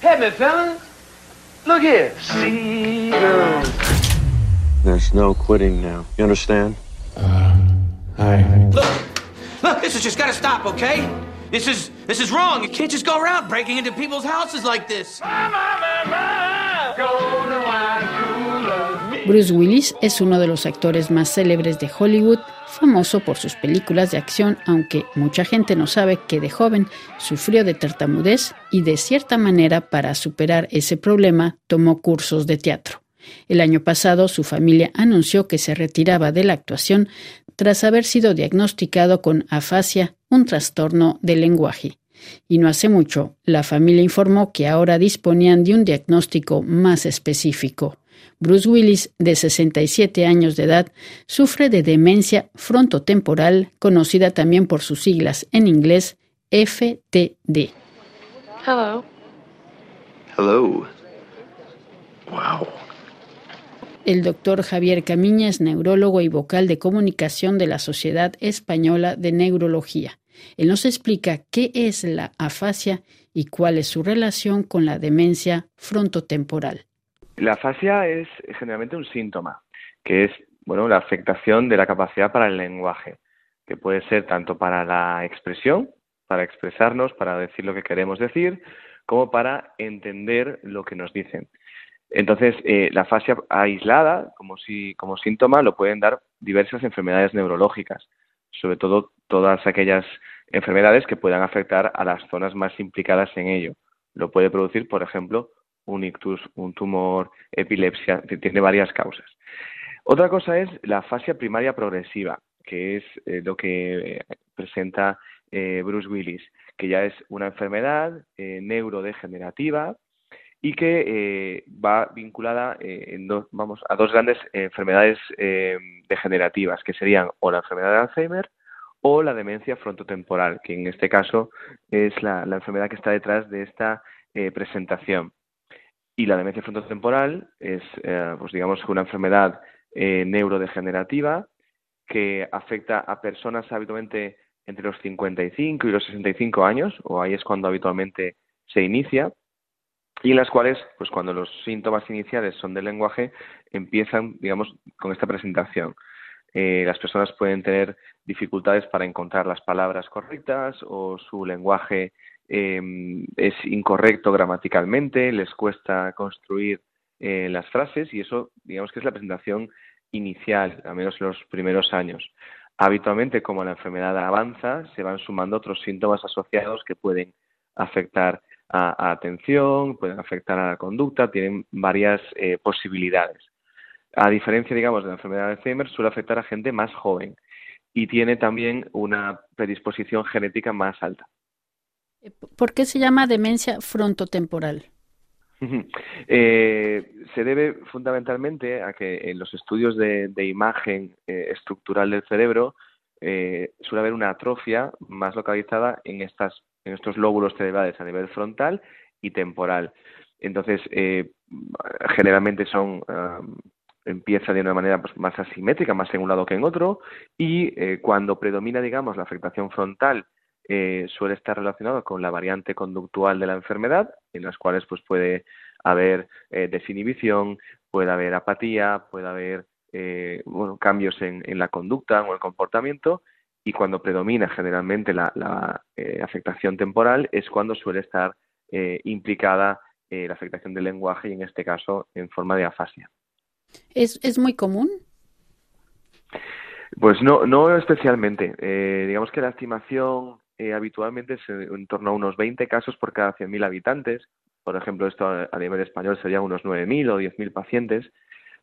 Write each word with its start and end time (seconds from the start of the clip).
Hey, 0.00 0.18
me 0.18 0.30
fellas. 0.30 0.80
Look 1.66 1.82
here. 1.82 2.14
Seagulls. 2.20 3.68
There's 4.82 5.12
no 5.12 5.34
quitting 5.34 5.82
now. 5.82 6.06
You 6.16 6.24
understand? 6.24 6.76
Uh, 7.14 7.54
hi. 8.16 8.70
Look, 8.72 9.62
look, 9.62 9.82
this 9.82 9.92
has 9.92 10.02
just 10.02 10.16
got 10.16 10.28
to 10.28 10.32
stop, 10.32 10.64
okay? 10.64 11.06
This 11.50 11.66
is 11.66 11.90
this 12.06 12.18
is 12.18 12.32
wrong. 12.32 12.62
You 12.62 12.70
can't 12.70 12.90
just 12.90 13.04
go 13.04 13.20
around 13.20 13.48
breaking 13.48 13.76
into 13.76 13.92
people's 13.92 14.24
houses 14.24 14.64
like 14.64 14.88
this. 14.88 15.20
Bruce 19.30 19.52
Willis 19.52 19.94
es 20.02 20.20
uno 20.20 20.40
de 20.40 20.48
los 20.48 20.66
actores 20.66 21.08
más 21.08 21.32
célebres 21.32 21.78
de 21.78 21.88
Hollywood, 21.96 22.40
famoso 22.66 23.20
por 23.20 23.36
sus 23.36 23.54
películas 23.54 24.10
de 24.10 24.18
acción, 24.18 24.58
aunque 24.66 25.04
mucha 25.14 25.44
gente 25.44 25.76
no 25.76 25.86
sabe 25.86 26.18
que 26.26 26.40
de 26.40 26.50
joven 26.50 26.88
sufrió 27.16 27.62
de 27.62 27.74
tartamudez 27.74 28.56
y 28.72 28.82
de 28.82 28.96
cierta 28.96 29.38
manera 29.38 29.88
para 29.88 30.16
superar 30.16 30.66
ese 30.72 30.96
problema 30.96 31.58
tomó 31.68 32.02
cursos 32.02 32.48
de 32.48 32.58
teatro. 32.58 33.02
El 33.46 33.60
año 33.60 33.84
pasado 33.84 34.26
su 34.26 34.42
familia 34.42 34.90
anunció 34.94 35.46
que 35.46 35.58
se 35.58 35.76
retiraba 35.76 36.32
de 36.32 36.42
la 36.42 36.54
actuación 36.54 37.08
tras 37.54 37.84
haber 37.84 38.02
sido 38.02 38.34
diagnosticado 38.34 39.22
con 39.22 39.46
afasia, 39.48 40.16
un 40.28 40.44
trastorno 40.44 41.20
del 41.22 41.42
lenguaje. 41.42 42.00
Y 42.48 42.58
no 42.58 42.66
hace 42.66 42.88
mucho, 42.88 43.36
la 43.44 43.62
familia 43.62 44.02
informó 44.02 44.50
que 44.50 44.66
ahora 44.66 44.98
disponían 44.98 45.62
de 45.62 45.74
un 45.74 45.84
diagnóstico 45.84 46.62
más 46.62 47.06
específico. 47.06 47.96
Bruce 48.38 48.68
Willis, 48.68 49.10
de 49.18 49.36
67 49.36 50.24
años 50.26 50.56
de 50.56 50.64
edad, 50.64 50.92
sufre 51.26 51.68
de 51.68 51.82
demencia 51.82 52.50
frontotemporal, 52.54 53.70
conocida 53.78 54.30
también 54.30 54.66
por 54.66 54.80
sus 54.80 55.02
siglas 55.02 55.46
en 55.52 55.66
inglés 55.66 56.16
FTD. 56.50 57.70
Hello. 58.66 59.04
Hello. 60.36 60.86
Wow. 62.30 62.66
El 64.06 64.22
doctor 64.22 64.62
Javier 64.62 65.04
Camiñas, 65.04 65.60
neurólogo 65.60 66.20
y 66.20 66.28
vocal 66.28 66.66
de 66.66 66.78
comunicación 66.78 67.58
de 67.58 67.66
la 67.66 67.78
Sociedad 67.78 68.32
Española 68.40 69.16
de 69.16 69.32
Neurología. 69.32 70.18
Él 70.56 70.68
nos 70.68 70.84
explica 70.84 71.44
qué 71.50 71.70
es 71.74 72.04
la 72.04 72.32
afasia 72.38 73.02
y 73.34 73.44
cuál 73.44 73.78
es 73.78 73.88
su 73.88 74.02
relación 74.02 74.62
con 74.62 74.86
la 74.86 74.98
demencia 74.98 75.68
frontotemporal. 75.76 76.86
La 77.40 77.52
afasia 77.54 78.06
es 78.06 78.28
generalmente 78.58 78.96
un 78.96 79.06
síntoma, 79.06 79.62
que 80.04 80.24
es 80.24 80.30
bueno, 80.66 80.86
la 80.88 80.98
afectación 80.98 81.70
de 81.70 81.78
la 81.78 81.86
capacidad 81.86 82.30
para 82.30 82.48
el 82.48 82.58
lenguaje, 82.58 83.16
que 83.66 83.78
puede 83.78 84.02
ser 84.10 84.26
tanto 84.26 84.58
para 84.58 84.84
la 84.84 85.24
expresión, 85.24 85.88
para 86.26 86.42
expresarnos, 86.42 87.14
para 87.14 87.38
decir 87.38 87.64
lo 87.64 87.72
que 87.72 87.82
queremos 87.82 88.18
decir, 88.18 88.62
como 89.06 89.30
para 89.30 89.72
entender 89.78 90.60
lo 90.64 90.84
que 90.84 90.96
nos 90.96 91.14
dicen. 91.14 91.48
Entonces, 92.10 92.56
eh, 92.64 92.90
la 92.92 93.02
afasia 93.02 93.38
aislada, 93.48 94.34
como, 94.36 94.58
si, 94.58 94.94
como 94.96 95.16
síntoma, 95.16 95.62
lo 95.62 95.76
pueden 95.76 95.98
dar 95.98 96.20
diversas 96.40 96.84
enfermedades 96.84 97.32
neurológicas, 97.32 98.06
sobre 98.50 98.76
todo 98.76 99.12
todas 99.28 99.66
aquellas 99.66 100.04
enfermedades 100.48 101.06
que 101.06 101.16
puedan 101.16 101.40
afectar 101.40 101.90
a 101.94 102.04
las 102.04 102.22
zonas 102.28 102.54
más 102.54 102.78
implicadas 102.78 103.30
en 103.36 103.46
ello. 103.46 103.72
Lo 104.12 104.30
puede 104.30 104.50
producir, 104.50 104.88
por 104.88 105.02
ejemplo, 105.02 105.48
un 105.86 106.04
ictus, 106.04 106.40
un 106.54 106.72
tumor, 106.72 107.30
epilepsia, 107.52 108.22
tiene 108.40 108.60
varias 108.60 108.92
causas. 108.92 109.26
Otra 110.04 110.28
cosa 110.28 110.58
es 110.58 110.68
la 110.82 110.98
afasia 110.98 111.34
primaria 111.34 111.74
progresiva, 111.74 112.38
que 112.64 112.96
es 112.98 113.04
eh, 113.26 113.42
lo 113.44 113.56
que 113.56 114.16
eh, 114.16 114.24
presenta 114.54 115.18
Bruce 115.52 116.06
Willis, 116.06 116.42
que 116.76 116.86
ya 116.86 117.04
es 117.04 117.12
una 117.28 117.46
enfermedad 117.46 118.24
neurodegenerativa 118.38 119.96
y 120.62 120.74
que 120.74 121.04
eh, 121.06 121.64
va 121.84 122.10
vinculada 122.14 122.76
eh, 122.80 123.14
en 123.14 123.28
vamos, 123.50 123.80
a 123.88 123.96
dos 123.96 124.12
grandes 124.12 124.38
enfermedades 124.52 125.18
eh, 125.38 125.78
degenerativas, 126.08 126.82
que 126.84 126.92
serían 126.92 127.30
o 127.40 127.50
la 127.50 127.58
enfermedad 127.58 127.92
de 127.92 127.98
Alzheimer 127.98 128.50
o 129.00 129.22
la 129.22 129.32
demencia 129.32 129.76
frontotemporal, 129.76 130.60
que 130.62 130.74
en 130.74 130.86
este 130.86 131.08
caso 131.08 131.50
es 131.90 132.12
la, 132.22 132.42
enfermedad 132.42 132.90
que 132.90 132.96
está 132.96 133.10
detrás 133.10 133.48
de 133.48 133.62
esta 133.62 134.02
presentación. 134.54 135.32
Y 136.20 136.26
la 136.26 136.36
demencia 136.36 136.62
frontotemporal 136.62 137.48
es, 137.58 137.82
pues 138.38 138.52
digamos, 138.52 138.78
una 138.90 139.00
enfermedad 139.00 139.58
neurodegenerativa 139.94 141.46
que 142.06 142.46
afecta 142.52 142.98
a 143.00 143.22
personas 143.22 143.64
habitualmente 143.72 144.36
entre 144.66 144.84
los 144.84 144.98
55 145.00 145.88
y 145.88 145.90
los 145.90 146.04
65 146.04 146.62
años, 146.62 146.94
o 147.04 147.22
ahí 147.22 147.32
es 147.32 147.42
cuando 147.42 147.68
habitualmente 147.68 148.36
se 148.66 148.82
inicia, 148.82 149.32
y 150.22 150.32
en 150.32 150.36
las 150.36 150.50
cuales, 150.50 150.76
pues 150.98 151.08
cuando 151.08 151.32
los 151.32 151.48
síntomas 151.64 152.04
iniciales 152.10 152.54
son 152.56 152.74
del 152.74 152.84
lenguaje, 152.84 153.32
empiezan, 153.72 154.36
digamos, 154.40 154.68
con 154.98 155.12
esta 155.12 155.26
presentación. 155.26 155.94
Eh, 156.52 156.82
las 156.84 156.98
personas 156.98 157.32
pueden 157.38 157.62
tener 157.62 157.96
dificultades 158.26 158.84
para 158.88 159.06
encontrar 159.06 159.46
las 159.46 159.62
palabras 159.62 160.06
correctas 160.10 160.76
o 160.86 161.16
su 161.16 161.46
lenguaje 161.46 162.12
em, 162.50 163.24
es 163.36 163.54
incorrecto 163.64 164.32
gramaticalmente, 164.32 165.30
les 165.30 165.54
cuesta 165.54 166.12
construir 166.14 166.80
eh, 167.20 167.48
las 167.48 167.68
frases 167.70 168.12
y 168.12 168.20
eso, 168.20 168.50
digamos 168.64 168.90
que 168.90 168.98
es 168.98 169.04
la 169.04 169.12
presentación 169.12 169.70
inicial, 170.10 170.82
al 170.84 170.96
menos 170.96 171.14
en 171.20 171.28
los 171.28 171.38
primeros 171.48 171.94
años. 171.94 172.28
Habitualmente, 172.76 173.40
como 173.40 173.62
la 173.62 173.72
enfermedad 173.72 174.18
avanza, 174.18 174.84
se 174.96 175.02
van 175.04 175.18
sumando 175.18 175.56
otros 175.56 175.80
síntomas 175.82 176.24
asociados 176.24 176.82
que 176.84 176.96
pueden 176.96 177.32
afectar 177.76 178.42
a, 178.68 179.12
atención, 179.12 179.96
pueden 179.96 180.18
afectar 180.18 180.58
a 180.58 180.70
la 180.70 180.76
conducta, 180.76 181.30
tienen 181.30 181.66
varias 181.70 182.20
eh, 182.34 182.58
posibilidades. 182.58 183.44
A 184.16 184.28
diferencia, 184.28 184.74
digamos, 184.74 185.04
de 185.04 185.08
la 185.08 185.14
enfermedad 185.14 185.46
de 185.46 185.52
Alzheimer, 185.52 185.88
suele 185.88 186.08
afectar 186.08 186.38
a 186.38 186.42
gente 186.42 186.72
más 186.72 186.92
joven 186.94 187.36
y 187.92 188.08
tiene 188.08 188.36
también 188.36 188.88
una 188.92 189.40
predisposición 189.54 190.24
genética 190.24 190.72
más 190.72 191.00
alta. 191.00 191.26
¿Por 192.56 192.72
qué 192.74 192.84
se 192.84 192.98
llama 192.98 193.26
demencia 193.26 193.80
frontotemporal? 193.80 194.84
Eh, 196.26 197.12
se 197.34 197.44
debe 197.44 197.74
fundamentalmente 197.90 198.82
a 198.82 198.92
que 198.92 199.30
en 199.30 199.38
los 199.38 199.52
estudios 199.52 199.96
de, 199.96 200.32
imagen 200.44 201.16
eh, 201.26 201.48
estructural 201.52 202.10
del 202.10 202.22
cerebro 202.28 202.74
suele 203.20 204.00
haber 204.00 204.14
una 204.14 204.30
atrofia 204.30 204.90
más 205.00 205.34
localizada 205.34 206.00
en 206.04 206.22
estas 206.22 206.62
en 206.84 206.94
estos 206.94 207.16
lóbulos 207.16 207.54
cerebrales 207.56 208.00
a 208.00 208.04
nivel 208.04 208.28
frontal 208.28 208.80
y 209.20 209.30
temporal. 209.30 209.92
Entonces, 210.38 210.80
eh, 210.90 211.30
generalmente 212.16 212.64
son 212.64 213.02
empieza 214.04 214.52
de 214.52 214.60
una 214.60 214.74
manera 214.74 215.00
pues, 215.00 215.16
más 215.16 215.38
asimétrica, 215.38 215.94
más 215.94 216.12
en 216.14 216.22
un 216.22 216.28
lado 216.28 216.46
que 216.46 216.54
en 216.54 216.64
otro, 216.64 217.00
y 217.36 217.72
eh, 217.80 218.00
cuando 218.00 218.40
predomina, 218.40 218.80
digamos, 218.80 219.16
la 219.16 219.24
afectación 219.24 219.70
frontal, 219.70 220.26
eh, 220.70 221.06
suele 221.08 221.34
estar 221.34 221.58
relacionado 221.58 222.04
con 222.04 222.22
la 222.22 222.30
variante 222.30 222.74
conductual 222.74 223.40
de 223.40 223.46
la 223.46 223.54
enfermedad, 223.54 224.14
en 224.32 224.42
las 224.42 224.56
cuales 224.56 224.86
pues 224.86 225.02
puede 225.02 225.44
haber 225.82 226.28
desinhibición, 226.50 227.58
puede 227.90 228.10
haber 228.10 228.34
apatía, 228.34 229.06
puede 229.10 229.26
haber 229.26 229.66
bueno, 230.44 230.76
cambios 230.76 231.20
en, 231.22 231.42
en 231.46 231.58
la 231.58 231.68
conducta 231.68 232.22
o 232.22 232.34
el 232.34 232.38
comportamiento, 232.38 233.22
y 233.64 233.72
cuando 233.72 234.02
predomina 234.02 234.48
generalmente 234.48 235.12
la, 235.12 235.82
eh, 235.96 236.20
afectación 236.22 236.76
temporal 236.76 237.28
es 237.32 237.48
cuando 237.50 237.74
suele 237.74 238.00
estar 238.00 238.34
eh, 238.70 239.00
implicada 239.04 239.80
eh, 240.08 240.26
la 240.26 240.34
afectación 240.34 240.74
del 240.74 240.84
lenguaje 240.84 241.28
y 241.28 241.32
en 241.32 241.42
este 241.42 241.64
caso 241.64 242.08
en 242.14 242.28
forma 242.30 242.56
de 242.56 242.64
afasia. 242.64 243.10
¿Es, 243.94 244.18
es 244.22 244.38
muy 244.38 244.54
común? 244.54 244.90
Pues 246.98 247.22
no, 247.22 247.46
no 247.46 247.76
especialmente. 247.76 248.54
digamos 249.06 249.30
que 249.30 249.40
la 249.40 249.50
estimación 249.50 250.38
habitualmente 250.74 251.34
es 251.34 251.48
en 251.48 251.86
torno 251.86 252.10
a 252.10 252.14
unos 252.14 252.36
20 252.36 252.66
casos 252.68 252.96
por 252.96 253.12
cada 253.12 253.34
100.000 253.34 253.64
habitantes. 253.64 254.28
Por 254.62 254.76
ejemplo, 254.76 255.06
esto 255.06 255.26
a 255.26 255.58
nivel 255.58 255.80
español 255.80 256.18
serían 256.20 256.42
unos 256.42 256.62
9.000 256.62 257.10
o 257.10 257.20
10.000 257.20 257.52
pacientes. 257.52 258.10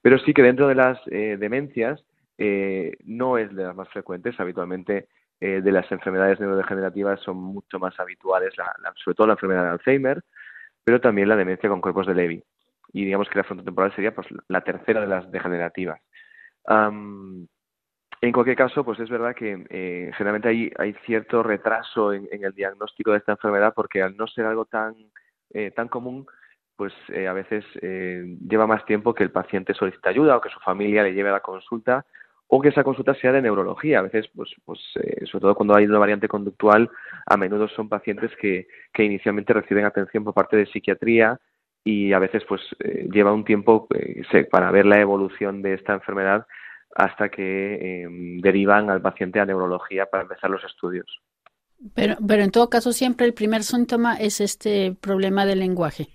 Pero 0.02 0.20
sí 0.20 0.34
que 0.34 0.44
dentro 0.44 0.68
de 0.68 0.76
las 0.76 1.00
demencias 1.06 2.04
eh, 2.38 2.98
no 3.04 3.38
es 3.38 3.54
de 3.56 3.64
las 3.64 3.76
más 3.76 3.90
frecuentes. 3.90 4.40
Habitualmente 4.40 5.08
eh, 5.40 5.62
de 5.62 5.72
las 5.72 5.92
enfermedades 5.92 6.40
neurodegenerativas 6.40 7.20
son 7.22 7.38
mucho 7.38 7.80
más 7.80 8.00
habituales, 8.00 8.54
sobre 9.04 9.16
todo 9.16 9.28
la 9.28 9.34
enfermedad 9.34 9.64
de 9.64 9.70
Alzheimer, 9.70 10.24
pero 10.84 11.02
también 11.02 11.30
la 11.30 11.36
demencia 11.36 11.70
con 11.70 11.82
cuerpos 11.82 12.08
de 12.08 12.16
Levy. 12.16 12.44
Y 12.94 13.06
digamos 13.06 13.28
que 13.30 13.40
la 13.40 13.44
frontotemporal 13.44 13.94
sería 13.96 14.16
pues, 14.16 14.28
la 14.48 14.62
tercera 14.62 15.02
de 15.02 15.08
las 15.08 15.30
degenerativas. 15.32 16.00
En 18.22 18.32
cualquier 18.32 18.58
caso, 18.58 18.84
pues 18.84 19.00
es 19.00 19.10
verdad 19.10 19.36
que 19.36 19.66
eh, 19.70 20.12
generalmente 20.18 20.50
hay, 20.50 20.72
hay 20.78 20.94
cierto 21.06 21.44
retraso 21.44 22.14
en, 22.14 22.28
el 22.32 22.54
diagnóstico 22.54 23.12
de 23.12 23.20
esta 23.20 23.34
enfermedad 23.34 23.74
porque 23.76 24.02
al 24.02 24.18
no 24.18 24.28
ser 24.28 24.46
algo 24.46 24.66
tan, 24.66 24.96
tan 25.76 25.88
común, 25.88 26.26
pues 26.76 26.94
a 27.10 27.34
veces 27.34 27.66
lleva 27.82 28.68
más 28.68 28.86
tiempo 28.86 29.14
que 29.14 29.24
el 29.24 29.32
paciente 29.32 29.74
solicite 29.74 30.10
ayuda 30.10 30.38
o 30.38 30.42
que 30.42 30.50
su 30.50 30.60
familia 30.60 31.04
le 31.04 31.14
lleve 31.14 31.30
a 31.30 31.34
la 31.34 31.40
consulta 31.40 32.06
o 32.48 32.62
que 32.62 32.70
esa 32.70 32.84
consulta 32.84 33.14
sea 33.16 33.32
de 33.32 33.42
neurología. 33.42 34.00
A 34.00 34.04
veces, 34.04 34.28
pues, 34.34 34.50
pues 34.66 34.80
eh, 34.96 35.26
sobre 35.26 35.42
todo 35.42 35.56
cuando 35.56 35.76
hay 35.76 35.86
una 35.86 36.00
variante 36.00 36.28
conductual, 36.28 36.90
a 37.26 37.38
menudo 37.38 37.68
son 37.68 37.90
pacientes 37.90 38.32
que, 38.40 38.68
que 38.94 39.04
inicialmente 39.04 39.54
reciben 39.54 39.86
atención 39.86 40.24
por 40.24 40.34
parte 40.34 40.58
de 40.58 40.66
psiquiatría 40.66 41.40
y 41.84 42.14
a 42.14 42.20
veces 42.20 42.44
pues 42.48 42.62
eh, 42.80 43.08
lleva 43.12 43.34
un 43.34 43.46
tiempo 43.46 43.88
eh, 43.94 44.46
para 44.50 44.72
ver 44.72 44.86
la 44.86 45.00
evolución 45.00 45.62
de 45.62 45.74
esta 45.74 45.94
enfermedad 45.94 46.46
hasta 46.98 47.30
que 47.30 48.02
em, 48.02 48.40
derivan 48.40 48.90
al 48.90 49.02
paciente 49.02 49.40
a 49.40 49.46
neurología 49.46 50.08
para 50.08 50.24
empezar 50.24 50.50
los 50.50 50.64
estudios. 50.64 51.06
Pero, 51.94 52.16
pero 52.28 52.44
en 52.44 52.50
todo 52.50 52.72
caso 52.72 52.92
siempre 52.92 53.28
el 53.28 53.36
primer 53.36 53.62
síntoma 53.62 54.16
es 54.16 54.42
este 54.42 54.96
problema 55.00 55.46
del 55.46 55.60
lenguaje. 55.60 56.08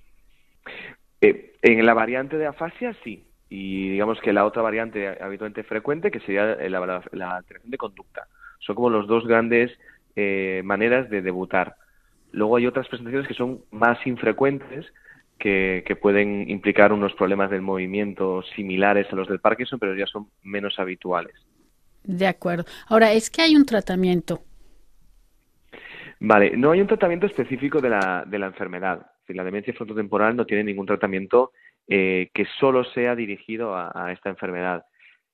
en 1.20 1.86
la 1.86 1.94
variante 1.94 2.36
de 2.36 2.46
afasia 2.46 2.96
sí, 3.04 3.24
y 3.48 3.90
digamos 3.90 4.20
que 4.20 4.32
la 4.32 4.44
otra 4.44 4.62
variante 4.62 5.22
habitualmente 5.22 5.62
frecuente, 5.62 6.10
que 6.10 6.18
sería 6.18 6.56
la, 6.56 7.36
alteración 7.36 7.70
de 7.70 7.78
conducta. 7.78 8.26
Son 8.58 8.74
como 8.74 8.90
los 8.90 9.06
dos 9.06 9.24
grandes 9.24 9.70
eh, 10.16 10.62
maneras 10.64 11.08
de 11.10 11.22
debutar. 11.22 11.76
Luego 12.32 12.56
hay 12.56 12.66
otras 12.66 12.88
presentaciones 12.88 13.28
que 13.28 13.34
son 13.34 13.60
más 13.70 14.04
infrecuentes, 14.04 14.86
que, 15.42 15.82
que, 15.84 15.96
pueden 15.96 16.48
implicar 16.48 16.92
unos 16.92 17.12
problemas 17.14 17.50
del 17.50 17.62
movimiento 17.62 18.42
similares 18.54 19.06
a 19.12 19.16
los 19.16 19.28
del 19.28 19.40
Parkinson, 19.40 19.78
pero 19.78 19.96
ya 19.96 20.06
son 20.06 20.28
menos 20.42 20.78
habituales. 20.78 21.34
De 22.04 22.26
acuerdo. 22.26 22.64
Ahora, 22.88 23.12
¿es 23.12 23.28
que 23.30 23.42
hay 23.42 23.56
un 23.56 23.66
tratamiento? 23.66 24.42
Vale, 26.20 26.56
no 26.56 26.70
hay 26.70 26.80
un 26.80 26.86
tratamiento 26.86 27.26
específico 27.26 27.80
de 27.80 27.90
la, 27.90 28.24
de 28.24 28.38
la 28.38 28.46
enfermedad. 28.46 29.06
La 29.28 29.44
demencia 29.44 29.74
frontotemporal 29.74 30.36
no 30.36 30.46
tiene 30.46 30.62
ningún 30.62 30.86
tratamiento 30.86 31.52
eh, 31.88 32.30
que 32.32 32.46
solo 32.60 32.84
sea 32.84 33.16
dirigido 33.16 33.74
a, 33.74 34.12
esta 34.12 34.30
enfermedad. 34.30 34.84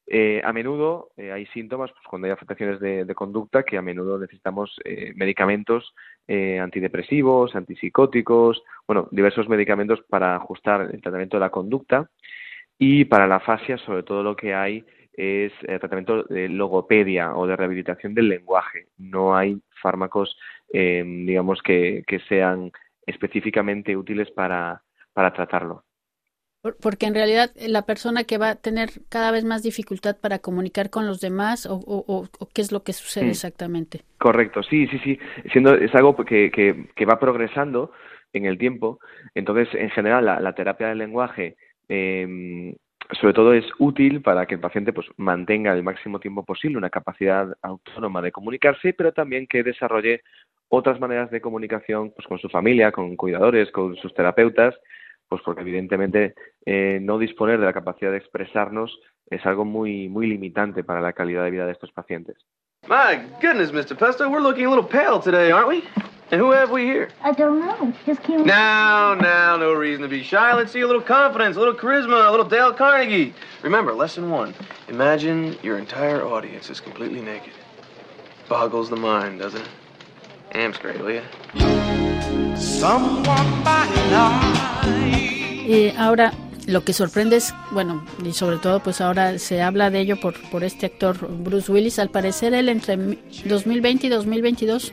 Eh, 0.06 0.40
a 0.42 0.52
menudo 0.54 1.10
eh, 1.18 1.30
hay 1.30 1.44
síntomas, 1.46 1.90
pues, 1.92 2.04
cuando 2.08 2.26
hay 2.26 2.32
afectaciones 2.32 2.80
de, 2.80 3.14
conducta, 3.14 3.64
que 3.64 3.76
a 3.76 3.82
menudo 3.82 4.18
necesitamos 4.18 4.74
medicamentos 5.14 5.94
antidepresivos, 6.28 7.56
antipsicóticos, 7.56 8.62
bueno, 8.86 9.08
diversos 9.10 9.48
medicamentos 9.48 10.02
para 10.08 10.36
ajustar 10.36 10.82
el 10.92 11.00
tratamiento 11.00 11.36
de 11.36 11.40
la 11.40 11.50
conducta. 11.50 12.10
Y 12.78 13.06
para 13.06 13.26
la 13.26 13.40
fascia, 13.40 13.76
sobre 13.78 14.02
todo 14.02 14.22
lo 14.22 14.36
que 14.36 14.54
hay 14.54 14.84
es 15.14 15.52
tratamiento 15.80 16.22
de 16.24 16.48
logopedia 16.48 17.34
o 17.34 17.46
de 17.46 17.56
rehabilitación 17.56 18.14
del 18.14 18.28
lenguaje. 18.28 18.86
No 18.98 19.34
hay 19.34 19.60
fármacos, 19.82 20.36
digamos, 20.70 21.60
que, 21.62 22.04
que, 22.06 22.20
sean 22.20 22.70
específicamente 23.04 23.96
útiles 23.96 24.30
para 24.30 24.82
tratarlo. 25.14 25.87
Porque 26.60 27.06
en 27.06 27.14
realidad 27.14 27.50
eh, 27.56 27.68
la 27.68 27.82
persona 27.82 28.24
que 28.24 28.38
va 28.38 28.50
a 28.50 28.54
tener 28.56 28.90
cada 29.08 29.30
vez 29.30 29.44
más 29.44 29.62
dificultad 29.62 30.16
para 30.20 30.40
comunicar 30.40 30.90
con 30.90 31.06
los 31.06 31.20
demás 31.20 31.68
o, 31.70 32.28
qué 32.52 32.62
es 32.62 32.72
lo 32.72 32.82
que 32.82 32.92
sucede 32.92 33.26
mm. 33.26 33.30
exactamente. 33.30 34.02
Correcto, 34.18 34.62
sí, 34.62 34.86
sí, 34.88 34.98
sí. 34.98 35.18
Siendo, 35.52 35.74
es 35.74 35.94
algo 35.94 36.16
que, 36.16 36.50
que, 36.50 37.06
va 37.06 37.20
progresando 37.20 37.92
en 38.32 38.46
el 38.46 38.58
tiempo. 38.58 38.98
Entonces, 39.34 39.68
en 39.74 39.90
general, 39.90 40.24
la, 40.24 40.52
terapia 40.54 40.88
del 40.88 40.98
lenguaje 40.98 41.56
em, 41.88 42.74
sobre 43.20 43.32
todo 43.32 43.54
es 43.54 43.64
útil 43.78 44.20
para 44.20 44.46
que 44.46 44.54
el 44.54 44.60
paciente 44.60 44.92
pues 44.92 45.06
mantenga 45.16 45.72
el 45.72 45.82
máximo 45.82 46.18
tiempo 46.20 46.44
posible 46.44 46.76
una 46.76 46.90
capacidad 46.90 47.56
autónoma 47.62 48.20
de 48.20 48.32
comunicarse, 48.32 48.92
pero 48.92 49.12
también 49.12 49.46
que 49.46 49.62
desarrolle 49.62 50.22
otras 50.68 51.00
maneras 51.00 51.30
de 51.30 51.40
comunicación 51.40 52.10
pues, 52.10 52.26
con 52.26 52.38
su 52.38 52.48
familia, 52.48 52.92
con 52.92 53.16
cuidadores, 53.16 53.70
con 53.70 53.96
sus 53.96 54.12
terapeutas, 54.12 54.74
pues 55.28 55.42
porque 55.44 55.62
evidentemente 55.62 56.34
eh, 56.64 56.98
no 57.02 57.18
disponer 57.18 57.58
de 57.58 57.66
la 57.66 57.72
capacidad 57.72 58.10
de 58.10 58.18
expresarnos 58.18 58.98
es 59.30 59.44
algo 59.44 59.64
muy 59.64 60.08
muy 60.08 60.26
limitante 60.26 60.84
para 60.84 61.00
la 61.00 61.12
calidad 61.12 61.44
de 61.44 61.50
vida 61.50 61.66
de 61.66 61.72
estos 61.72 61.92
pacientes. 61.92 62.36
My 62.86 63.20
goodness, 63.40 63.72
Mr. 63.72 63.96
Pesto, 63.96 64.28
we're 64.30 64.40
looking 64.40 64.64
a 64.64 64.70
little 64.70 64.84
pale 64.84 65.20
today, 65.20 65.50
aren't 65.50 65.68
we? 65.68 65.82
And 66.30 66.40
who 66.40 66.50
have 66.52 66.70
we 66.70 66.82
here? 66.82 67.08
I 67.22 67.32
don't 67.32 67.60
know. 67.60 67.92
Just 68.04 68.22
came. 68.22 68.44
Now, 68.44 69.14
now, 69.14 69.56
no 69.56 69.72
reason 69.72 70.02
to 70.02 70.08
be 70.08 70.22
shy. 70.22 70.54
Let's 70.54 70.72
see 70.72 70.80
a 70.80 70.86
little 70.86 71.02
confidence, 71.02 71.56
a 71.56 71.58
little 71.58 71.74
charisma, 71.74 72.28
a 72.28 72.30
little 72.30 72.46
Dale 72.46 72.72
Carnegie. 72.74 73.34
Remember, 73.62 73.94
lesson 73.94 74.30
one: 74.30 74.54
imagine 74.88 75.56
your 75.62 75.78
entire 75.78 76.22
audience 76.22 76.68
is 76.68 76.80
completely 76.80 77.22
naked. 77.22 77.54
Boggles 78.48 78.90
the 78.90 78.96
mind, 78.96 79.38
doesn't 79.38 79.60
it? 79.60 79.68
Amps 80.52 80.78
great, 80.78 80.98
will 81.00 81.12
you? 81.12 81.22
Someone 82.56 83.64
by 83.64 85.17
eh, 85.68 85.94
ahora, 85.98 86.32
lo 86.66 86.82
que 86.84 86.92
sorprende 86.92 87.36
es, 87.36 87.54
bueno, 87.70 88.04
y 88.24 88.32
sobre 88.32 88.56
todo 88.56 88.80
pues 88.80 89.00
ahora 89.00 89.38
se 89.38 89.62
habla 89.62 89.90
de 89.90 90.00
ello 90.00 90.18
por, 90.18 90.34
por 90.50 90.64
este 90.64 90.86
actor 90.86 91.16
Bruce 91.28 91.70
Willis, 91.70 91.98
al 91.98 92.10
parecer 92.10 92.54
él 92.54 92.68
entre 92.68 92.96
2020 93.44 94.06
y 94.06 94.10
2022 94.10 94.92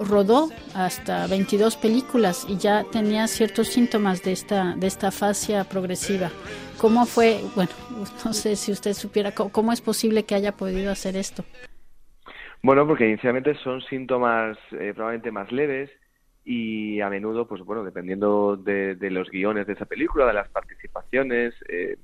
rodó 0.00 0.50
hasta 0.74 1.26
22 1.26 1.76
películas 1.76 2.46
y 2.48 2.56
ya 2.56 2.84
tenía 2.84 3.26
ciertos 3.26 3.68
síntomas 3.68 4.22
de 4.22 4.32
esta 4.32 4.74
de 4.76 4.86
esta 4.86 5.10
fascia 5.10 5.64
progresiva. 5.64 6.30
¿Cómo 6.78 7.06
fue? 7.06 7.40
Bueno, 7.54 7.70
no 8.24 8.32
sé 8.32 8.56
si 8.56 8.72
usted 8.72 8.92
supiera 8.92 9.32
cómo, 9.32 9.72
es 9.72 9.80
posible 9.80 10.24
que 10.24 10.34
haya 10.34 10.52
podido 10.52 10.90
hacer 10.90 11.16
esto. 11.16 11.44
Bueno, 12.62 12.86
porque 12.86 13.06
inicialmente 13.06 13.54
son 13.62 13.80
síntomas 13.82 14.56
eh, 14.72 14.92
probablemente 14.94 15.30
más 15.30 15.50
leves 15.52 15.90
y 16.50 17.02
a 17.02 17.10
menudo, 17.10 17.46
pues 17.46 17.62
bueno, 17.62 17.84
dependiendo 17.84 18.56
de, 18.56 18.96
los 19.10 19.28
guiones 19.28 19.66
de 19.66 19.74
esa 19.74 19.84
película, 19.84 20.24
de 20.24 20.32
las 20.32 20.48
participaciones, 20.48 21.52
eh, 21.68 21.98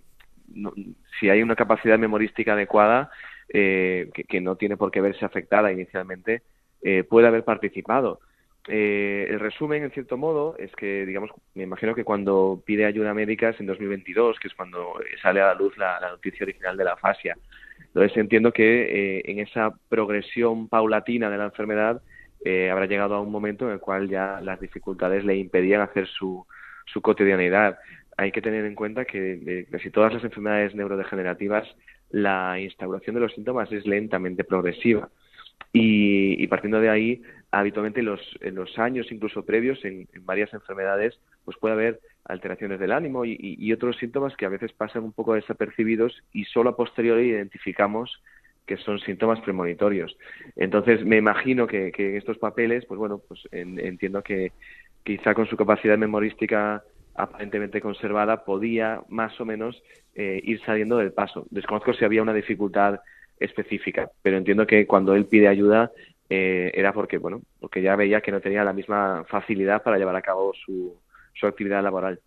si 1.18 1.30
hay 1.30 1.42
una 1.42 1.56
capacidad 1.56 1.98
memorística 1.98 2.52
adecuada, 2.52 3.10
eh, 3.48 4.10
que, 4.12 4.40
no 4.42 4.56
tiene 4.56 4.76
por 4.76 4.90
qué 4.90 5.00
verse 5.00 5.24
afectada 5.24 5.72
inicialmente, 5.72 6.42
eh, 6.82 7.04
puede 7.04 7.26
haber 7.26 7.44
participado. 7.44 8.20
el 8.66 9.40
resumen, 9.40 9.82
en 9.82 9.92
cierto 9.92 10.18
modo, 10.18 10.56
es 10.58 10.76
que, 10.76 11.06
digamos, 11.06 11.30
me 11.54 11.62
imagino 11.62 11.94
que 11.94 12.04
cuando 12.04 12.62
pide 12.66 12.84
ayuda 12.84 13.14
médica 13.14 13.48
es 13.48 13.60
en 13.60 13.66
2022, 13.66 14.38
que 14.38 14.48
es 14.48 14.54
cuando 14.54 14.92
sale 15.22 15.40
a 15.40 15.46
la 15.46 15.54
luz 15.54 15.74
la, 15.78 15.98
la 16.00 16.10
noticia 16.10 16.44
original 16.44 16.76
de 16.76 16.84
la 16.84 16.98
fascia. 16.98 17.34
Entonces 17.78 18.14
entiendo 18.18 18.52
que 18.52 19.22
en 19.24 19.38
esa 19.38 19.72
progresión 19.88 20.68
paulatina 20.68 21.30
de 21.30 21.38
la 21.38 21.44
enfermedad, 21.46 22.02
eh, 22.44 22.70
habrá 22.70 22.86
llegado 22.86 23.14
a 23.14 23.20
un 23.20 23.32
momento 23.32 23.66
en 23.66 23.72
el 23.72 23.80
cual 23.80 24.08
ya 24.08 24.40
las 24.42 24.60
dificultades 24.60 25.24
le 25.24 25.36
impedían 25.36 25.80
hacer 25.80 26.06
su, 26.06 26.46
su 26.86 27.00
cotidianidad. 27.00 27.78
Hay 28.16 28.30
que 28.30 28.42
tener 28.42 28.64
en 28.64 28.74
cuenta 28.74 29.04
que 29.04 29.66
casi 29.70 29.90
todas 29.90 30.12
las 30.12 30.24
enfermedades 30.24 30.74
neurodegenerativas 30.74 31.66
la 32.10 32.60
instauración 32.60 33.14
de 33.14 33.22
los 33.22 33.34
síntomas 33.34 33.72
es 33.72 33.86
lentamente 33.86 34.44
progresiva. 34.44 35.08
Y, 35.72 36.46
partiendo 36.46 36.80
de 36.80 36.88
ahí, 36.88 37.22
habitualmente 37.50 38.02
los, 38.02 38.20
en 38.40 38.54
los 38.54 38.78
años 38.78 39.10
incluso 39.10 39.44
previos, 39.44 39.84
en, 39.84 40.06
varias 40.20 40.54
enfermedades, 40.54 41.18
pues 41.44 41.56
puede 41.58 41.74
haber 41.74 42.00
alteraciones 42.24 42.78
del 42.78 42.92
ánimo 42.92 43.24
y, 43.24 43.36
y, 43.40 43.72
otros 43.72 43.96
síntomas 43.96 44.36
que 44.36 44.46
a 44.46 44.50
veces 44.50 44.72
pasan 44.72 45.02
un 45.02 45.12
poco 45.12 45.34
desapercibidos 45.34 46.22
y 46.32 46.44
solo 46.44 46.70
a 46.70 46.76
posteriori 46.76 47.30
identificamos 47.30 48.22
que 48.66 48.76
son 48.78 48.98
síntomas 49.00 49.40
premonitorios. 49.40 50.16
Entonces, 50.56 51.04
me 51.04 51.16
imagino 51.16 51.66
que, 51.66 51.92
que 51.92 52.16
estos 52.16 52.38
papeles, 52.38 52.84
pues 52.86 52.98
bueno, 52.98 53.20
pues 53.26 53.46
entiendo 53.52 54.22
que 54.22 54.52
quizá 55.02 55.34
con 55.34 55.46
su 55.46 55.56
capacidad 55.56 55.98
memorística 55.98 56.82
aparentemente 57.14 57.80
conservada 57.80 58.44
podía 58.44 59.02
más 59.08 59.38
o 59.40 59.44
menos 59.44 59.80
eh, 60.14 60.40
ir 60.42 60.60
saliendo 60.64 60.96
del 60.96 61.12
paso. 61.12 61.46
Desconozco 61.50 61.92
si 61.92 62.04
había 62.04 62.22
una 62.22 62.34
dificultad 62.34 63.00
específica, 63.38 64.10
pero 64.22 64.36
entiendo 64.36 64.66
que 64.66 64.86
cuando 64.86 65.14
él 65.14 65.26
pide 65.26 65.48
ayuda 65.48 65.92
eh, 66.28 66.72
era 66.74 66.92
porque, 66.92 67.18
bueno, 67.18 67.42
porque 67.60 67.82
ya 67.82 67.96
veía 67.96 68.20
que 68.20 68.32
no 68.32 68.40
tenía 68.40 68.64
la 68.64 68.72
misma 68.72 69.24
facilidad 69.28 69.82
para 69.82 69.98
llevar 69.98 70.16
a 70.16 70.22
cabo 70.22 70.52
su, 70.54 70.96
su 71.34 71.46
actividad 71.46 71.82
laboral. 71.82 72.20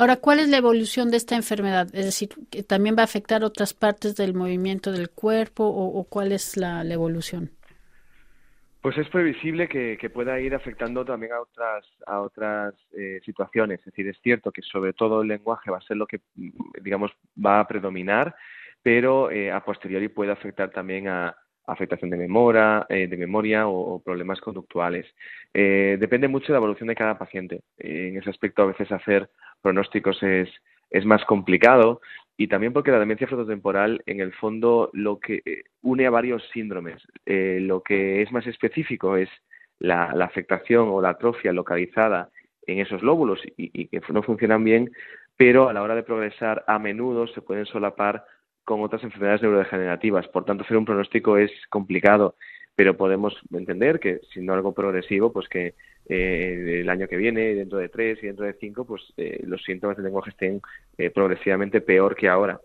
Ahora, 0.00 0.16
¿cuál 0.16 0.38
es 0.38 0.48
la 0.48 0.56
evolución 0.56 1.10
de 1.10 1.18
esta 1.18 1.36
enfermedad? 1.36 1.88
Es 1.92 2.06
decir, 2.06 2.30
¿que 2.50 2.62
¿también 2.62 2.96
va 2.96 3.02
a 3.02 3.04
afectar 3.04 3.44
otras 3.44 3.74
partes 3.74 4.16
del 4.16 4.32
movimiento 4.32 4.92
del 4.92 5.10
cuerpo 5.10 5.64
o, 5.66 6.02
cuál 6.04 6.32
es 6.32 6.56
la, 6.56 6.82
evolución? 6.84 7.50
Pues 8.80 8.96
es 8.96 9.06
previsible 9.10 9.68
que, 9.68 9.98
pueda 10.08 10.40
ir 10.40 10.54
afectando 10.54 11.04
también 11.04 11.34
a 11.34 11.42
otras, 11.42 11.84
a 12.06 12.20
otras 12.22 12.72
eh, 12.96 13.20
situaciones. 13.26 13.80
Es 13.80 13.84
decir, 13.84 14.08
es 14.08 14.16
cierto 14.22 14.50
que 14.52 14.62
sobre 14.62 14.94
todo 14.94 15.20
el 15.20 15.28
lenguaje 15.28 15.70
va 15.70 15.76
a 15.76 15.82
ser 15.82 15.98
lo 15.98 16.06
que, 16.06 16.22
digamos, 16.80 17.10
va 17.36 17.60
a 17.60 17.68
predominar, 17.68 18.34
pero 18.82 19.30
eh, 19.30 19.52
a 19.52 19.62
posteriori 19.62 20.08
puede 20.08 20.32
afectar 20.32 20.70
también 20.70 21.08
a, 21.08 21.36
afectación 21.72 22.10
de 22.10 22.16
memoria, 22.16 22.86
eh, 22.88 23.06
de 23.06 23.16
memoria 23.16 23.68
o, 23.68 24.00
problemas 24.02 24.40
conductuales. 24.40 25.06
depende 25.52 26.28
mucho 26.28 26.48
de 26.48 26.52
la 26.52 26.58
evolución 26.58 26.88
de 26.88 26.94
cada 26.94 27.18
paciente. 27.18 27.62
en 27.78 28.16
ese 28.18 28.30
aspecto, 28.30 28.62
a 28.62 28.66
veces 28.66 28.90
hacer 28.92 29.28
pronósticos 29.60 30.22
es, 30.22 30.48
más 31.04 31.24
complicado 31.24 32.00
y 32.36 32.48
también 32.48 32.72
porque 32.72 32.90
la 32.90 32.98
demencia 32.98 33.28
frontotemporal 33.28 34.02
en 34.06 34.20
el 34.20 34.32
fondo 34.32 34.90
lo 34.92 35.20
que 35.20 35.42
eh, 35.44 35.62
une 35.82 36.06
a 36.06 36.10
varios 36.10 36.42
síndromes. 36.52 37.00
Eh, 37.26 37.58
lo 37.60 37.82
que 37.82 38.22
es 38.22 38.32
más 38.32 38.46
específico 38.46 39.16
es 39.16 39.28
la, 39.78 40.04
afectación 40.06 40.88
o 40.88 41.00
la 41.00 41.10
atrofia 41.10 41.52
localizada 41.52 42.30
en 42.66 42.80
esos 42.80 43.02
lóbulos 43.02 43.40
y, 43.56 43.86
que 43.86 44.00
no 44.12 44.22
funcionan 44.22 44.64
bien, 44.64 44.90
pero 45.36 45.68
a 45.68 45.72
la 45.72 45.82
hora 45.82 45.94
de 45.94 46.02
progresar 46.02 46.64
a 46.66 46.78
menudo 46.78 47.26
se 47.28 47.42
pueden 47.42 47.66
solapar 47.66 48.24
con 48.70 48.82
otras 48.84 49.02
enfermedades 49.02 49.42
neurodegenerativas. 49.42 50.28
Por 50.28 50.44
tanto, 50.44 50.62
hacer 50.62 50.76
un 50.76 50.84
pronóstico 50.84 51.36
es 51.36 51.50
complicado, 51.70 52.36
pero 52.76 52.96
podemos 52.96 53.34
entender 53.52 53.98
que, 53.98 54.20
siendo 54.32 54.52
algo 54.52 54.72
progresivo, 54.72 55.32
pues 55.32 55.48
que 55.48 55.74
eh, 56.08 56.78
el 56.82 56.88
año 56.88 57.08
que 57.08 57.16
viene, 57.16 57.56
dentro 57.56 57.78
de 57.78 57.88
tres 57.88 58.22
y 58.22 58.26
dentro 58.26 58.46
de 58.46 58.52
cinco, 58.60 58.84
pues 58.84 59.02
eh, 59.16 59.42
los 59.44 59.60
síntomas 59.64 59.96
del 59.96 60.04
lenguaje 60.04 60.30
estén 60.30 60.62
eh, 60.98 61.10
progresivamente 61.10 61.80
peor 61.80 62.14
que 62.14 62.28
ahora. 62.28 62.60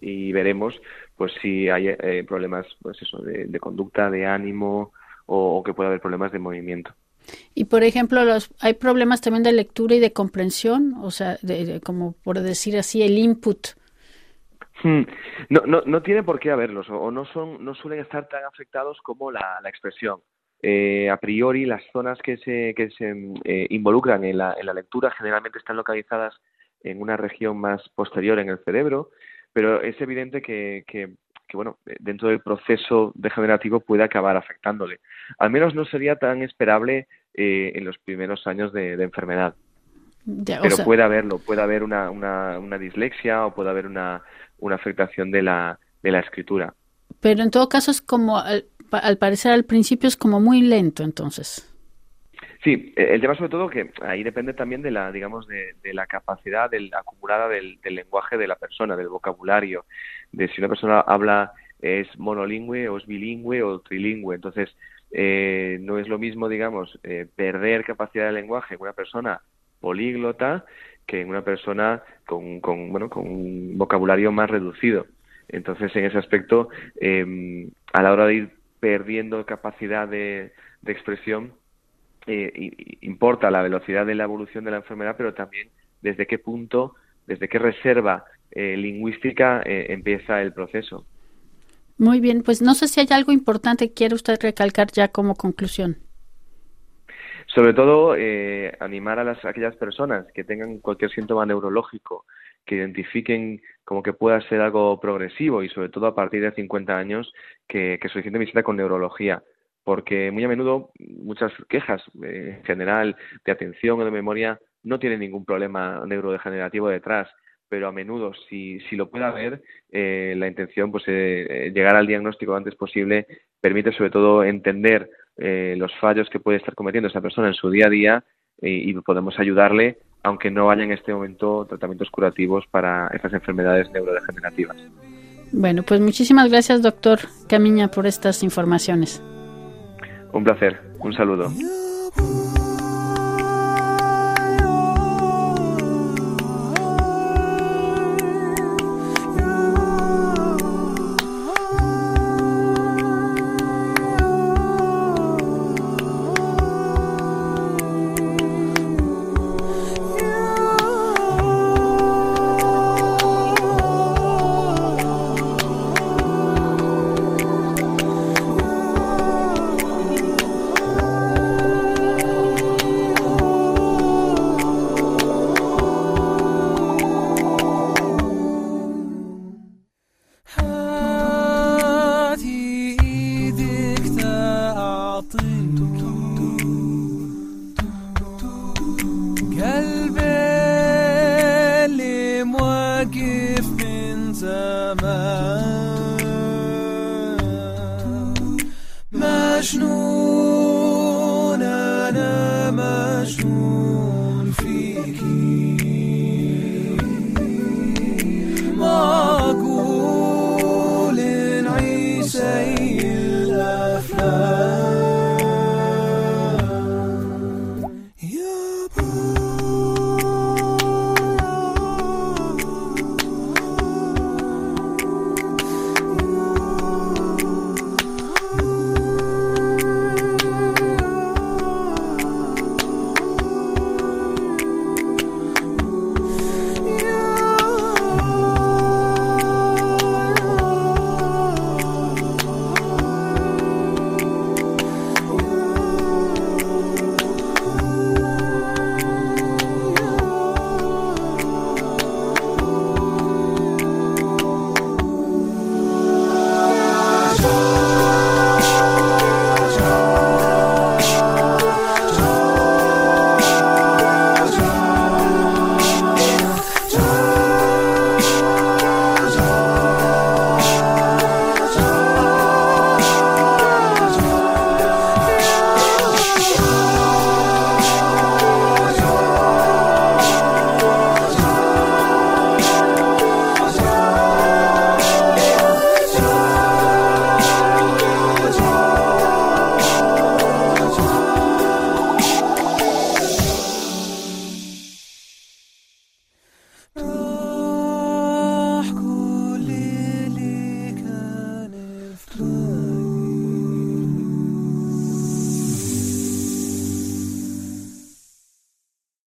Y 0.00 0.32
veremos, 0.32 0.74
pues 1.16 1.30
si 1.40 1.68
hay 1.68 1.94
problemas, 2.24 2.66
pues 2.82 3.00
eso, 3.00 3.18
de, 3.18 3.60
conducta, 3.60 4.10
de 4.10 4.26
ánimo 4.26 4.92
o, 5.26 5.62
que 5.62 5.74
pueda 5.74 5.90
haber 5.90 6.00
problemas 6.00 6.32
de 6.32 6.40
movimiento. 6.40 6.90
Y 7.54 7.66
por 7.66 7.84
ejemplo, 7.84 8.24
los, 8.24 8.50
hay 8.58 8.74
problemas 8.74 9.20
también 9.20 9.44
de 9.44 9.52
lectura 9.52 9.94
y 9.94 10.00
de 10.00 10.12
comprensión, 10.12 10.94
o 11.00 11.12
sea, 11.12 11.38
como 11.84 12.14
por 12.24 12.40
decir 12.40 12.76
así, 12.76 13.02
el 13.04 13.16
input. 13.16 13.68
Hmm. 14.82 15.02
No, 15.48 15.62
no, 15.66 15.82
no 15.86 16.02
tiene 16.02 16.22
por 16.22 16.38
qué 16.38 16.50
haberlos, 16.50 16.88
o 16.90 17.10
no 17.10 17.24
son, 17.26 17.64
no 17.64 17.74
suelen 17.74 18.00
estar 18.00 18.28
tan 18.28 18.44
afectados 18.44 18.98
como 19.02 19.30
la, 19.30 19.58
la 19.62 19.68
expresión. 19.68 20.20
Eh, 20.62 21.10
a 21.10 21.16
priori, 21.18 21.66
las 21.66 21.82
zonas 21.92 22.18
que 22.22 22.38
se, 22.38 22.74
que 22.74 22.90
se 22.90 23.14
eh, 23.44 23.66
involucran 23.70 24.24
en 24.24 24.38
la, 24.38 24.56
en 24.58 24.66
la 24.66 24.74
lectura 24.74 25.10
generalmente 25.10 25.58
están 25.58 25.76
localizadas 25.76 26.34
en 26.82 27.00
una 27.00 27.16
región 27.16 27.58
más 27.58 27.88
posterior 27.94 28.38
en 28.38 28.48
el 28.48 28.58
cerebro, 28.64 29.10
pero 29.52 29.82
es 29.82 30.00
evidente 30.00 30.40
que, 30.40 30.84
que, 30.86 31.14
bueno, 31.52 31.78
dentro 32.00 32.28
del 32.28 32.40
proceso 32.40 33.12
degenerativo 33.14 33.80
puede 33.80 34.02
acabar 34.02 34.36
afectándole. 34.36 35.00
Al 35.38 35.50
menos 35.50 35.74
no 35.74 35.84
sería 35.84 36.16
tan 36.16 36.42
esperable 36.42 37.06
eh, 37.34 37.72
en 37.74 37.84
los 37.84 37.98
primeros 37.98 38.46
años 38.46 38.72
de, 38.72 38.92
enfermedad. 38.94 39.54
pero 40.44 40.76
puede 40.84 41.02
haberlo, 41.02 41.38
puede 41.38 41.62
haber 41.62 41.82
una, 41.82 42.10
una, 42.10 42.58
una 42.58 42.78
dislexia 42.78 43.46
o 43.46 43.54
puede 43.54 43.70
haber 43.70 43.86
una, 43.86 44.22
una 44.58 44.76
afectación 44.76 45.30
de 45.30 45.42
la, 45.42 45.78
de 46.02 46.10
la 46.10 46.20
escritura. 46.20 46.74
Pero 47.20 47.42
en 47.42 47.50
todo 47.50 47.68
caso 47.68 47.90
es 47.90 48.00
como, 48.00 48.38
al, 48.38 49.18
parecer 49.18 49.52
al 49.52 49.64
principio 49.64 50.08
es 50.08 50.16
como 50.16 50.40
muy 50.40 50.62
lento 50.62 51.02
entonces. 51.02 51.72
Sí, 52.62 52.92
e, 52.96 53.14
el 53.14 53.20
tema 53.20 53.34
sobre 53.36 53.50
todo 53.50 53.68
que 53.68 53.90
ahí 54.02 54.22
depende 54.22 54.54
también 54.54 54.82
de 54.82 54.90
la, 54.90 55.12
digamos, 55.12 55.46
de, 55.46 55.74
la 55.92 56.06
capacidad 56.06 56.70
del, 56.70 56.92
acumulada 56.94 57.48
del, 57.48 57.78
lenguaje 57.84 58.36
de 58.36 58.48
la 58.48 58.56
persona, 58.56 58.96
del 58.96 59.08
vocabulario, 59.08 59.84
de 60.32 60.48
si 60.48 60.60
una 60.60 60.68
persona 60.68 61.00
habla 61.00 61.52
es 61.80 62.08
monolingüe 62.18 62.88
o 62.88 62.96
es 62.96 63.06
bilingüe 63.06 63.62
o 63.62 63.80
trilingüe. 63.80 64.34
Entonces, 64.34 64.74
eh, 65.12 65.78
no 65.80 65.98
es 65.98 66.08
lo 66.08 66.18
mismo, 66.18 66.48
digamos, 66.48 66.98
eh, 67.02 67.26
perder 67.36 67.84
capacidad 67.84 68.26
de 68.26 68.32
lenguaje 68.32 68.74
en 68.74 68.80
una 68.80 68.92
persona 68.92 69.40
políglota 69.80 70.64
que 71.06 71.20
en 71.20 71.28
una 71.28 71.42
persona 71.42 72.02
con, 72.26 72.60
bueno, 72.60 73.08
con 73.08 73.26
un 73.26 73.78
vocabulario 73.78 74.32
más 74.32 74.50
reducido. 74.50 75.06
Entonces, 75.48 75.94
en 75.94 76.04
ese 76.04 76.18
aspecto, 76.18 76.68
em, 76.96 77.70
a 77.92 78.02
la 78.02 78.12
hora 78.12 78.26
de 78.26 78.34
ir 78.34 78.50
perdiendo 78.80 79.46
capacidad 79.46 80.08
de, 80.08 80.52
expresión, 80.86 81.52
eh, 82.26 82.70
importa 83.00 83.50
la 83.50 83.62
velocidad 83.62 84.06
de 84.06 84.14
la 84.14 84.24
evolución 84.24 84.64
de 84.64 84.70
la 84.70 84.76
enfermedad, 84.78 85.16
pero 85.16 85.34
también 85.34 85.68
desde 86.00 86.26
qué 86.26 86.38
punto, 86.38 86.94
desde 87.26 87.48
qué 87.48 87.58
reserva 87.58 88.24
eh, 88.52 88.76
lingüística 88.76 89.62
eh, 89.64 89.86
empieza 89.88 90.40
el 90.42 90.52
proceso. 90.52 91.04
Muy 91.98 92.20
bien, 92.20 92.42
pues 92.42 92.62
no 92.62 92.74
sé 92.74 92.88
si 92.88 93.00
hay 93.00 93.08
algo 93.10 93.32
importante 93.32 93.88
que 93.88 93.94
quiere 93.94 94.14
usted 94.14 94.38
recalcar 94.40 94.92
ya 94.92 95.08
como 95.08 95.34
conclusión. 95.34 95.96
Sobre 97.56 97.72
todo, 97.72 98.14
eh, 98.18 98.76
animar 98.80 99.18
a 99.18 99.24
las, 99.24 99.42
aquellas 99.46 99.74
personas 99.76 100.26
que 100.34 100.44
tengan 100.44 100.78
cualquier 100.80 101.10
síntoma 101.10 101.46
neurológico, 101.46 102.26
que 102.66 102.74
identifiquen 102.74 103.62
como 103.82 104.02
que 104.02 104.12
pueda 104.12 104.42
ser 104.42 104.60
algo 104.60 105.00
progresivo 105.00 105.62
y 105.62 105.70
sobre 105.70 105.88
todo 105.88 106.06
a 106.06 106.14
partir 106.14 106.42
de 106.42 106.52
50 106.52 106.94
años 106.94 107.32
que, 107.66 107.98
que 107.98 108.30
visita 108.38 108.62
con 108.62 108.76
neurología. 108.76 109.42
Porque 109.84 110.30
muy 110.30 110.44
a 110.44 110.48
menudo 110.48 110.90
muchas 110.98 111.50
quejas 111.70 112.02
eh, 112.22 112.56
en 112.58 112.64
general 112.64 113.16
de 113.46 113.52
atención 113.52 113.98
o 113.98 114.04
de 114.04 114.10
memoria 114.10 114.60
no 114.82 114.98
tienen 114.98 115.20
ningún 115.20 115.46
problema 115.46 116.04
neurodegenerativo 116.04 116.90
detrás, 116.90 117.30
pero 117.70 117.88
a 117.88 117.92
menudo 117.92 118.34
si, 118.50 118.80
si 118.80 118.96
lo 118.96 119.08
puede 119.08 119.24
haber, 119.24 119.62
eh, 119.90 120.34
la 120.36 120.46
intención 120.46 120.92
pues 120.92 121.04
eh, 121.06 121.72
llegar 121.74 121.96
al 121.96 122.06
diagnóstico 122.06 122.52
lo 122.52 122.58
antes 122.58 122.74
posible 122.74 123.26
permite 123.62 123.92
sobre 123.92 124.10
todo 124.10 124.44
entender 124.44 125.08
eh, 125.36 125.74
los 125.76 125.92
fallos 126.00 126.28
que 126.30 126.40
puede 126.40 126.58
estar 126.58 126.74
cometiendo 126.74 127.08
esa 127.08 127.20
persona 127.20 127.48
en 127.48 127.54
su 127.54 127.70
día 127.70 127.86
a 127.86 127.90
día 127.90 128.24
y, 128.62 128.94
podemos 128.94 129.38
ayudarle, 129.38 129.98
aunque 130.22 130.50
no 130.50 130.70
haya 130.70 130.82
en 130.82 130.92
este 130.92 131.12
momento 131.12 131.66
tratamientos 131.68 132.10
curativos 132.10 132.64
para 132.70 133.08
estas 133.08 133.34
enfermedades 133.34 133.90
neurodegenerativas. 133.90 134.76
Bueno, 135.52 135.82
pues 135.82 136.00
muchísimas 136.00 136.50
gracias, 136.50 136.82
doctor 136.82 137.18
Camiña, 137.48 137.88
por 137.88 138.06
estas 138.06 138.42
informaciones. 138.42 139.22
Un 140.32 140.42
placer. 140.42 140.80
Un 141.00 141.12
saludo. 141.12 141.50
مجنون 199.58 200.92
أنا 201.62 202.70
مجنون 202.70 204.52
فيكي 204.52 205.76
ما 208.76 209.35